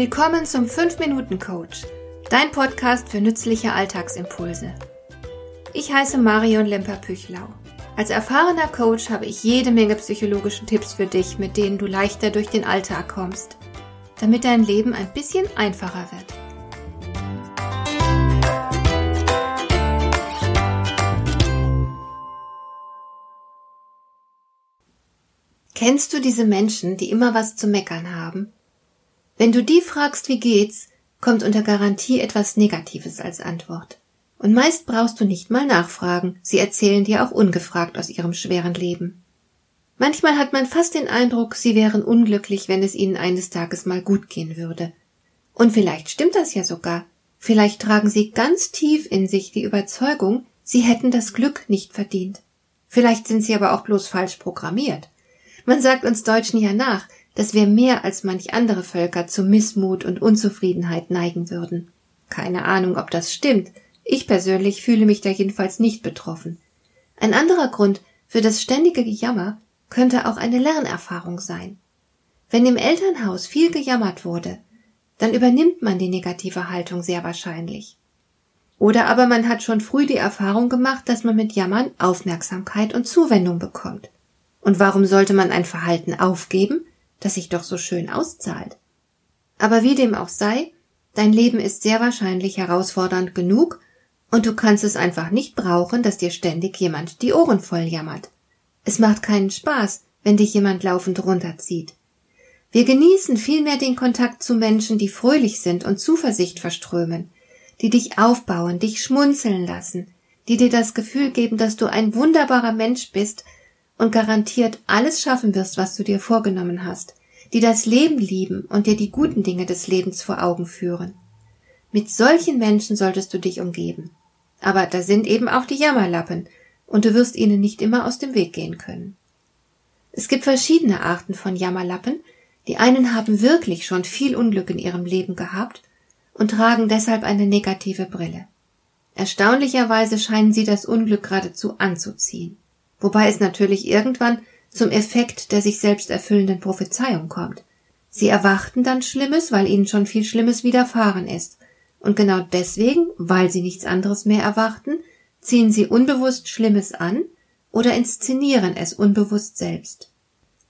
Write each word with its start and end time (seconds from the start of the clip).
Willkommen 0.00 0.46
zum 0.46 0.64
5-Minuten-Coach, 0.64 1.82
dein 2.30 2.50
Podcast 2.52 3.10
für 3.10 3.20
nützliche 3.20 3.74
Alltagsimpulse. 3.74 4.74
Ich 5.74 5.92
heiße 5.92 6.16
Marion 6.16 6.64
Lemper-Püchlau. 6.64 7.46
Als 7.98 8.08
erfahrener 8.08 8.68
Coach 8.68 9.10
habe 9.10 9.26
ich 9.26 9.44
jede 9.44 9.70
Menge 9.70 9.96
psychologische 9.96 10.64
Tipps 10.64 10.94
für 10.94 11.04
dich, 11.04 11.38
mit 11.38 11.58
denen 11.58 11.76
du 11.76 11.84
leichter 11.84 12.30
durch 12.30 12.48
den 12.48 12.64
Alltag 12.64 13.10
kommst, 13.10 13.58
damit 14.18 14.44
dein 14.44 14.64
Leben 14.64 14.94
ein 14.94 15.12
bisschen 15.12 15.44
einfacher 15.54 16.08
wird. 16.12 16.32
Kennst 25.74 26.14
du 26.14 26.22
diese 26.22 26.46
Menschen, 26.46 26.96
die 26.96 27.10
immer 27.10 27.34
was 27.34 27.56
zu 27.56 27.66
meckern 27.66 28.16
haben? 28.16 28.54
Wenn 29.40 29.52
du 29.52 29.64
die 29.64 29.80
fragst, 29.80 30.28
wie 30.28 30.38
geht's, 30.38 30.88
kommt 31.22 31.42
unter 31.42 31.62
Garantie 31.62 32.20
etwas 32.20 32.58
Negatives 32.58 33.20
als 33.20 33.40
Antwort. 33.40 33.98
Und 34.36 34.52
meist 34.52 34.84
brauchst 34.84 35.18
du 35.18 35.24
nicht 35.24 35.48
mal 35.48 35.64
nachfragen, 35.64 36.38
sie 36.42 36.58
erzählen 36.58 37.04
dir 37.04 37.24
auch 37.24 37.30
ungefragt 37.30 37.96
aus 37.96 38.10
ihrem 38.10 38.34
schweren 38.34 38.74
Leben. 38.74 39.24
Manchmal 39.96 40.36
hat 40.36 40.52
man 40.52 40.66
fast 40.66 40.94
den 40.94 41.08
Eindruck, 41.08 41.54
sie 41.54 41.74
wären 41.74 42.04
unglücklich, 42.04 42.68
wenn 42.68 42.82
es 42.82 42.94
ihnen 42.94 43.16
eines 43.16 43.48
Tages 43.48 43.86
mal 43.86 44.02
gut 44.02 44.28
gehen 44.28 44.58
würde. 44.58 44.92
Und 45.54 45.72
vielleicht 45.72 46.10
stimmt 46.10 46.34
das 46.34 46.52
ja 46.52 46.62
sogar. 46.62 47.06
Vielleicht 47.38 47.80
tragen 47.80 48.10
sie 48.10 48.32
ganz 48.32 48.72
tief 48.72 49.10
in 49.10 49.26
sich 49.26 49.52
die 49.52 49.62
Überzeugung, 49.64 50.44
sie 50.64 50.80
hätten 50.80 51.10
das 51.10 51.32
Glück 51.32 51.64
nicht 51.66 51.94
verdient. 51.94 52.42
Vielleicht 52.88 53.26
sind 53.26 53.40
sie 53.40 53.54
aber 53.54 53.72
auch 53.72 53.84
bloß 53.84 54.06
falsch 54.06 54.36
programmiert. 54.36 55.08
Man 55.64 55.80
sagt 55.80 56.04
uns 56.04 56.24
Deutschen 56.24 56.60
ja 56.60 56.74
nach, 56.74 57.08
dass 57.34 57.54
wir 57.54 57.66
mehr 57.66 58.04
als 58.04 58.24
manch 58.24 58.52
andere 58.54 58.82
Völker 58.82 59.26
zu 59.26 59.42
Missmut 59.42 60.04
und 60.04 60.20
Unzufriedenheit 60.20 61.10
neigen 61.10 61.50
würden. 61.50 61.90
Keine 62.28 62.64
Ahnung, 62.64 62.96
ob 62.96 63.10
das 63.10 63.32
stimmt. 63.32 63.70
Ich 64.04 64.26
persönlich 64.26 64.82
fühle 64.82 65.06
mich 65.06 65.20
da 65.20 65.30
jedenfalls 65.30 65.78
nicht 65.78 66.02
betroffen. 66.02 66.58
Ein 67.16 67.34
anderer 67.34 67.68
Grund 67.68 68.00
für 68.26 68.40
das 68.40 68.62
ständige 68.62 69.04
Gejammer 69.04 69.58
könnte 69.88 70.26
auch 70.26 70.36
eine 70.36 70.58
Lernerfahrung 70.58 71.40
sein. 71.40 71.78
Wenn 72.48 72.66
im 72.66 72.76
Elternhaus 72.76 73.46
viel 73.46 73.70
gejammert 73.70 74.24
wurde, 74.24 74.58
dann 75.18 75.34
übernimmt 75.34 75.82
man 75.82 75.98
die 75.98 76.08
negative 76.08 76.70
Haltung 76.70 77.02
sehr 77.02 77.22
wahrscheinlich. 77.22 77.96
Oder 78.78 79.06
aber 79.06 79.26
man 79.26 79.48
hat 79.48 79.62
schon 79.62 79.80
früh 79.80 80.06
die 80.06 80.16
Erfahrung 80.16 80.70
gemacht, 80.70 81.08
dass 81.08 81.22
man 81.22 81.36
mit 81.36 81.52
Jammern 81.52 81.90
Aufmerksamkeit 81.98 82.94
und 82.94 83.06
Zuwendung 83.06 83.58
bekommt. 83.58 84.10
Und 84.62 84.80
warum 84.80 85.04
sollte 85.04 85.34
man 85.34 85.50
ein 85.52 85.66
Verhalten 85.66 86.14
aufgeben, 86.14 86.86
das 87.20 87.34
sich 87.34 87.48
doch 87.48 87.62
so 87.62 87.78
schön 87.78 88.10
auszahlt. 88.10 88.76
Aber 89.58 89.82
wie 89.82 89.94
dem 89.94 90.14
auch 90.14 90.28
sei, 90.28 90.72
dein 91.14 91.32
Leben 91.32 91.60
ist 91.60 91.82
sehr 91.82 92.00
wahrscheinlich 92.00 92.56
herausfordernd 92.56 93.34
genug 93.34 93.80
und 94.30 94.46
du 94.46 94.54
kannst 94.54 94.84
es 94.84 94.96
einfach 94.96 95.30
nicht 95.30 95.54
brauchen, 95.54 96.02
dass 96.02 96.18
dir 96.18 96.30
ständig 96.30 96.76
jemand 96.78 97.22
die 97.22 97.32
Ohren 97.32 97.60
voll 97.60 97.82
jammert. 97.82 98.30
Es 98.84 98.98
macht 98.98 99.22
keinen 99.22 99.50
Spaß, 99.50 100.04
wenn 100.22 100.36
dich 100.36 100.54
jemand 100.54 100.82
laufend 100.82 101.24
runterzieht. 101.24 101.94
Wir 102.72 102.84
genießen 102.84 103.36
vielmehr 103.36 103.76
den 103.76 103.96
Kontakt 103.96 104.42
zu 104.42 104.54
Menschen, 104.54 104.96
die 104.96 105.08
fröhlich 105.08 105.60
sind 105.60 105.84
und 105.84 105.98
Zuversicht 105.98 106.60
verströmen, 106.60 107.30
die 107.80 107.90
dich 107.90 108.18
aufbauen, 108.18 108.78
dich 108.78 109.02
schmunzeln 109.02 109.66
lassen, 109.66 110.06
die 110.46 110.56
dir 110.56 110.70
das 110.70 110.94
Gefühl 110.94 111.30
geben, 111.30 111.56
dass 111.56 111.76
du 111.76 111.86
ein 111.86 112.14
wunderbarer 112.14 112.72
Mensch 112.72 113.10
bist 113.10 113.44
und 114.00 114.12
garantiert 114.12 114.78
alles 114.86 115.20
schaffen 115.20 115.54
wirst, 115.54 115.76
was 115.76 115.94
du 115.94 116.02
dir 116.02 116.20
vorgenommen 116.20 116.86
hast, 116.86 117.14
die 117.52 117.60
das 117.60 117.84
Leben 117.84 118.16
lieben 118.16 118.62
und 118.62 118.86
dir 118.86 118.96
die 118.96 119.10
guten 119.10 119.42
Dinge 119.42 119.66
des 119.66 119.88
Lebens 119.88 120.22
vor 120.22 120.42
Augen 120.42 120.64
führen. 120.64 121.12
Mit 121.92 122.08
solchen 122.08 122.58
Menschen 122.58 122.96
solltest 122.96 123.34
du 123.34 123.38
dich 123.38 123.60
umgeben. 123.60 124.10
Aber 124.62 124.86
da 124.86 125.02
sind 125.02 125.26
eben 125.26 125.50
auch 125.50 125.66
die 125.66 125.74
Jammerlappen, 125.74 126.48
und 126.86 127.04
du 127.04 127.12
wirst 127.12 127.36
ihnen 127.36 127.60
nicht 127.60 127.82
immer 127.82 128.06
aus 128.06 128.18
dem 128.18 128.34
Weg 128.34 128.54
gehen 128.54 128.78
können. 128.78 129.16
Es 130.12 130.28
gibt 130.28 130.44
verschiedene 130.44 131.02
Arten 131.02 131.34
von 131.34 131.54
Jammerlappen, 131.54 132.20
die 132.68 132.78
einen 132.78 133.14
haben 133.14 133.42
wirklich 133.42 133.84
schon 133.84 134.04
viel 134.04 134.34
Unglück 134.34 134.70
in 134.70 134.78
ihrem 134.78 135.04
Leben 135.04 135.36
gehabt 135.36 135.82
und 136.32 136.52
tragen 136.52 136.88
deshalb 136.88 137.22
eine 137.22 137.44
negative 137.44 138.06
Brille. 138.06 138.46
Erstaunlicherweise 139.14 140.18
scheinen 140.18 140.54
sie 140.54 140.64
das 140.64 140.86
Unglück 140.86 141.24
geradezu 141.24 141.74
anzuziehen 141.76 142.56
wobei 143.00 143.28
es 143.28 143.40
natürlich 143.40 143.86
irgendwann 143.86 144.40
zum 144.70 144.90
Effekt 144.90 145.52
der 145.52 145.62
sich 145.62 145.80
selbst 145.80 146.10
erfüllenden 146.10 146.60
Prophezeiung 146.60 147.28
kommt. 147.28 147.64
Sie 148.08 148.28
erwarten 148.28 148.82
dann 148.82 149.02
Schlimmes, 149.02 149.52
weil 149.52 149.68
ihnen 149.68 149.86
schon 149.86 150.06
viel 150.06 150.24
Schlimmes 150.24 150.64
widerfahren 150.64 151.28
ist. 151.28 151.58
Und 152.00 152.16
genau 152.16 152.40
deswegen, 152.40 153.08
weil 153.18 153.50
sie 153.50 153.62
nichts 153.62 153.84
anderes 153.84 154.24
mehr 154.24 154.42
erwarten, 154.42 154.98
ziehen 155.40 155.70
sie 155.70 155.86
unbewusst 155.86 156.48
Schlimmes 156.48 156.92
an 156.92 157.24
oder 157.72 157.94
inszenieren 157.94 158.76
es 158.76 158.92
unbewusst 158.92 159.58
selbst. 159.58 160.10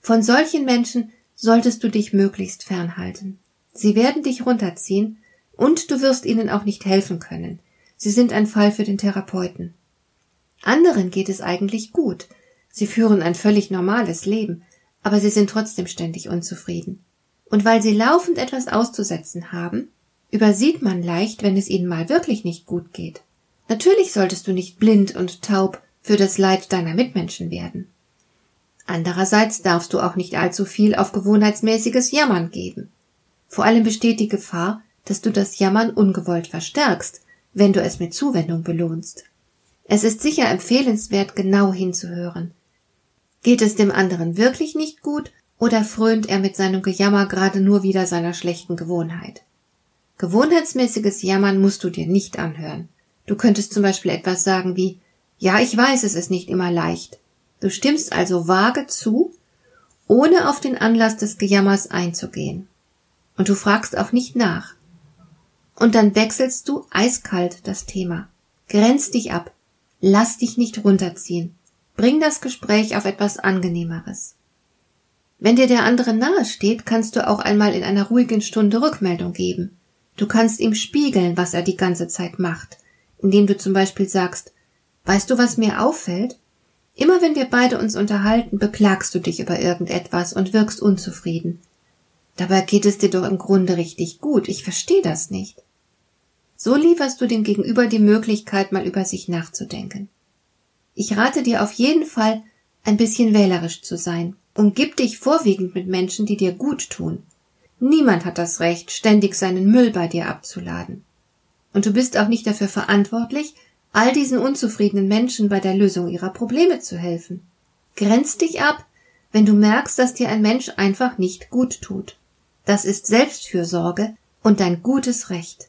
Von 0.00 0.22
solchen 0.22 0.64
Menschen 0.64 1.12
solltest 1.34 1.84
du 1.84 1.88
dich 1.88 2.12
möglichst 2.12 2.64
fernhalten. 2.64 3.38
Sie 3.72 3.94
werden 3.94 4.22
dich 4.22 4.44
runterziehen 4.44 5.18
und 5.52 5.90
du 5.90 6.00
wirst 6.00 6.26
ihnen 6.26 6.48
auch 6.48 6.64
nicht 6.64 6.84
helfen 6.84 7.20
können. 7.20 7.60
Sie 7.96 8.10
sind 8.10 8.32
ein 8.32 8.46
Fall 8.46 8.72
für 8.72 8.84
den 8.84 8.98
Therapeuten. 8.98 9.74
Anderen 10.62 11.10
geht 11.10 11.28
es 11.28 11.40
eigentlich 11.40 11.92
gut. 11.92 12.28
Sie 12.70 12.86
führen 12.86 13.22
ein 13.22 13.34
völlig 13.34 13.70
normales 13.70 14.26
Leben, 14.26 14.62
aber 15.02 15.20
sie 15.20 15.30
sind 15.30 15.50
trotzdem 15.50 15.86
ständig 15.86 16.28
unzufrieden. 16.28 17.04
Und 17.50 17.64
weil 17.64 17.82
sie 17.82 17.94
laufend 17.94 18.38
etwas 18.38 18.68
auszusetzen 18.68 19.52
haben, 19.52 19.88
übersieht 20.30 20.82
man 20.82 21.02
leicht, 21.02 21.42
wenn 21.42 21.56
es 21.56 21.68
ihnen 21.68 21.86
mal 21.86 22.08
wirklich 22.08 22.44
nicht 22.44 22.66
gut 22.66 22.92
geht. 22.92 23.22
Natürlich 23.68 24.12
solltest 24.12 24.46
du 24.46 24.52
nicht 24.52 24.78
blind 24.78 25.16
und 25.16 25.42
taub 25.42 25.80
für 26.02 26.16
das 26.16 26.38
Leid 26.38 26.72
deiner 26.72 26.94
Mitmenschen 26.94 27.50
werden. 27.50 27.88
Andererseits 28.86 29.60
darfst 29.60 29.92
du 29.92 30.00
auch 30.00 30.16
nicht 30.16 30.36
allzu 30.36 30.64
viel 30.64 30.94
auf 30.94 31.12
gewohnheitsmäßiges 31.12 32.10
Jammern 32.10 32.50
geben. 32.50 32.90
Vor 33.46 33.64
allem 33.64 33.84
besteht 33.84 34.20
die 34.20 34.28
Gefahr, 34.28 34.82
dass 35.04 35.20
du 35.20 35.30
das 35.30 35.58
Jammern 35.58 35.90
ungewollt 35.90 36.46
verstärkst, 36.46 37.22
wenn 37.52 37.72
du 37.72 37.82
es 37.82 37.98
mit 37.98 38.14
Zuwendung 38.14 38.62
belohnst. 38.62 39.24
Es 39.90 40.04
ist 40.04 40.20
sicher 40.20 40.48
empfehlenswert, 40.48 41.34
genau 41.34 41.72
hinzuhören. 41.72 42.52
Geht 43.42 43.62
es 43.62 43.74
dem 43.74 43.90
anderen 43.90 44.36
wirklich 44.36 44.74
nicht 44.74 45.00
gut 45.00 45.32
oder 45.58 45.82
frönt 45.82 46.28
er 46.28 46.38
mit 46.38 46.56
seinem 46.56 46.82
Gejammer 46.82 47.26
gerade 47.26 47.60
nur 47.60 47.82
wieder 47.82 48.06
seiner 48.06 48.34
schlechten 48.34 48.76
Gewohnheit? 48.76 49.42
Gewohnheitsmäßiges 50.18 51.22
Jammern 51.22 51.60
musst 51.60 51.82
du 51.84 51.90
dir 51.90 52.06
nicht 52.06 52.38
anhören. 52.38 52.88
Du 53.26 53.34
könntest 53.34 53.72
zum 53.72 53.82
Beispiel 53.82 54.10
etwas 54.10 54.44
sagen 54.44 54.76
wie 54.76 54.98
Ja, 55.38 55.58
ich 55.58 55.74
weiß, 55.74 56.04
es 56.04 56.14
ist 56.14 56.30
nicht 56.30 56.50
immer 56.50 56.70
leicht. 56.70 57.18
Du 57.60 57.70
stimmst 57.70 58.12
also 58.12 58.46
vage 58.46 58.86
zu, 58.88 59.32
ohne 60.06 60.50
auf 60.50 60.60
den 60.60 60.76
Anlass 60.76 61.16
des 61.16 61.38
Gejammers 61.38 61.90
einzugehen. 61.90 62.68
Und 63.38 63.48
du 63.48 63.54
fragst 63.54 63.96
auch 63.96 64.12
nicht 64.12 64.36
nach. 64.36 64.74
Und 65.76 65.94
dann 65.94 66.14
wechselst 66.14 66.68
du 66.68 66.84
eiskalt 66.90 67.66
das 67.66 67.86
Thema. 67.86 68.28
Grenzt 68.68 69.14
dich 69.14 69.32
ab. 69.32 69.52
Lass 70.00 70.38
dich 70.38 70.56
nicht 70.56 70.84
runterziehen. 70.84 71.56
Bring 71.96 72.20
das 72.20 72.40
Gespräch 72.40 72.96
auf 72.96 73.04
etwas 73.04 73.38
Angenehmeres. 73.38 74.36
Wenn 75.40 75.56
dir 75.56 75.66
der 75.66 75.84
andere 75.84 76.14
nahe 76.14 76.44
steht, 76.44 76.86
kannst 76.86 77.16
du 77.16 77.28
auch 77.28 77.40
einmal 77.40 77.74
in 77.74 77.82
einer 77.82 78.08
ruhigen 78.08 78.40
Stunde 78.40 78.80
Rückmeldung 78.80 79.32
geben. 79.32 79.76
Du 80.16 80.26
kannst 80.26 80.60
ihm 80.60 80.74
spiegeln, 80.74 81.36
was 81.36 81.54
er 81.54 81.62
die 81.62 81.76
ganze 81.76 82.08
Zeit 82.08 82.38
macht, 82.38 82.78
indem 83.18 83.46
du 83.46 83.56
zum 83.56 83.72
Beispiel 83.72 84.08
sagst, 84.08 84.52
weißt 85.04 85.30
du, 85.30 85.38
was 85.38 85.56
mir 85.56 85.82
auffällt? 85.82 86.38
Immer 86.94 87.22
wenn 87.22 87.36
wir 87.36 87.44
beide 87.44 87.78
uns 87.78 87.94
unterhalten, 87.94 88.58
beklagst 88.58 89.14
du 89.14 89.20
dich 89.20 89.38
über 89.38 89.60
irgendetwas 89.60 90.32
und 90.32 90.52
wirkst 90.52 90.82
unzufrieden. 90.82 91.60
Dabei 92.36 92.60
geht 92.60 92.86
es 92.86 92.98
dir 92.98 93.10
doch 93.10 93.24
im 93.24 93.38
Grunde 93.38 93.76
richtig 93.76 94.20
gut, 94.20 94.48
ich 94.48 94.62
verstehe 94.62 95.02
das 95.02 95.30
nicht. 95.30 95.62
So 96.60 96.74
lieferst 96.74 97.20
du 97.20 97.28
dem 97.28 97.44
Gegenüber 97.44 97.86
die 97.86 98.00
Möglichkeit, 98.00 98.72
mal 98.72 98.84
über 98.84 99.04
sich 99.04 99.28
nachzudenken. 99.28 100.08
Ich 100.96 101.16
rate 101.16 101.44
dir 101.44 101.62
auf 101.62 101.70
jeden 101.70 102.04
Fall, 102.04 102.42
ein 102.82 102.96
bisschen 102.96 103.32
wählerisch 103.32 103.82
zu 103.82 103.96
sein. 103.96 104.34
Umgib 104.54 104.96
dich 104.96 105.20
vorwiegend 105.20 105.76
mit 105.76 105.86
Menschen, 105.86 106.26
die 106.26 106.36
dir 106.36 106.52
gut 106.52 106.90
tun. 106.90 107.22
Niemand 107.78 108.24
hat 108.24 108.38
das 108.38 108.58
Recht, 108.58 108.90
ständig 108.90 109.36
seinen 109.36 109.70
Müll 109.70 109.92
bei 109.92 110.08
dir 110.08 110.26
abzuladen. 110.26 111.04
Und 111.72 111.86
du 111.86 111.92
bist 111.92 112.18
auch 112.18 112.26
nicht 112.26 112.44
dafür 112.44 112.66
verantwortlich, 112.66 113.54
all 113.92 114.12
diesen 114.12 114.38
unzufriedenen 114.38 115.06
Menschen 115.06 115.48
bei 115.48 115.60
der 115.60 115.76
Lösung 115.76 116.08
ihrer 116.08 116.30
Probleme 116.30 116.80
zu 116.80 116.98
helfen. 116.98 117.42
Grenz 117.94 118.36
dich 118.36 118.62
ab, 118.62 118.84
wenn 119.30 119.46
du 119.46 119.52
merkst, 119.52 119.96
dass 119.96 120.14
dir 120.14 120.28
ein 120.28 120.42
Mensch 120.42 120.72
einfach 120.76 121.18
nicht 121.18 121.50
gut 121.50 121.80
tut. 121.82 122.16
Das 122.64 122.84
ist 122.84 123.06
Selbstfürsorge 123.06 124.16
und 124.42 124.58
dein 124.58 124.82
gutes 124.82 125.30
Recht. 125.30 125.68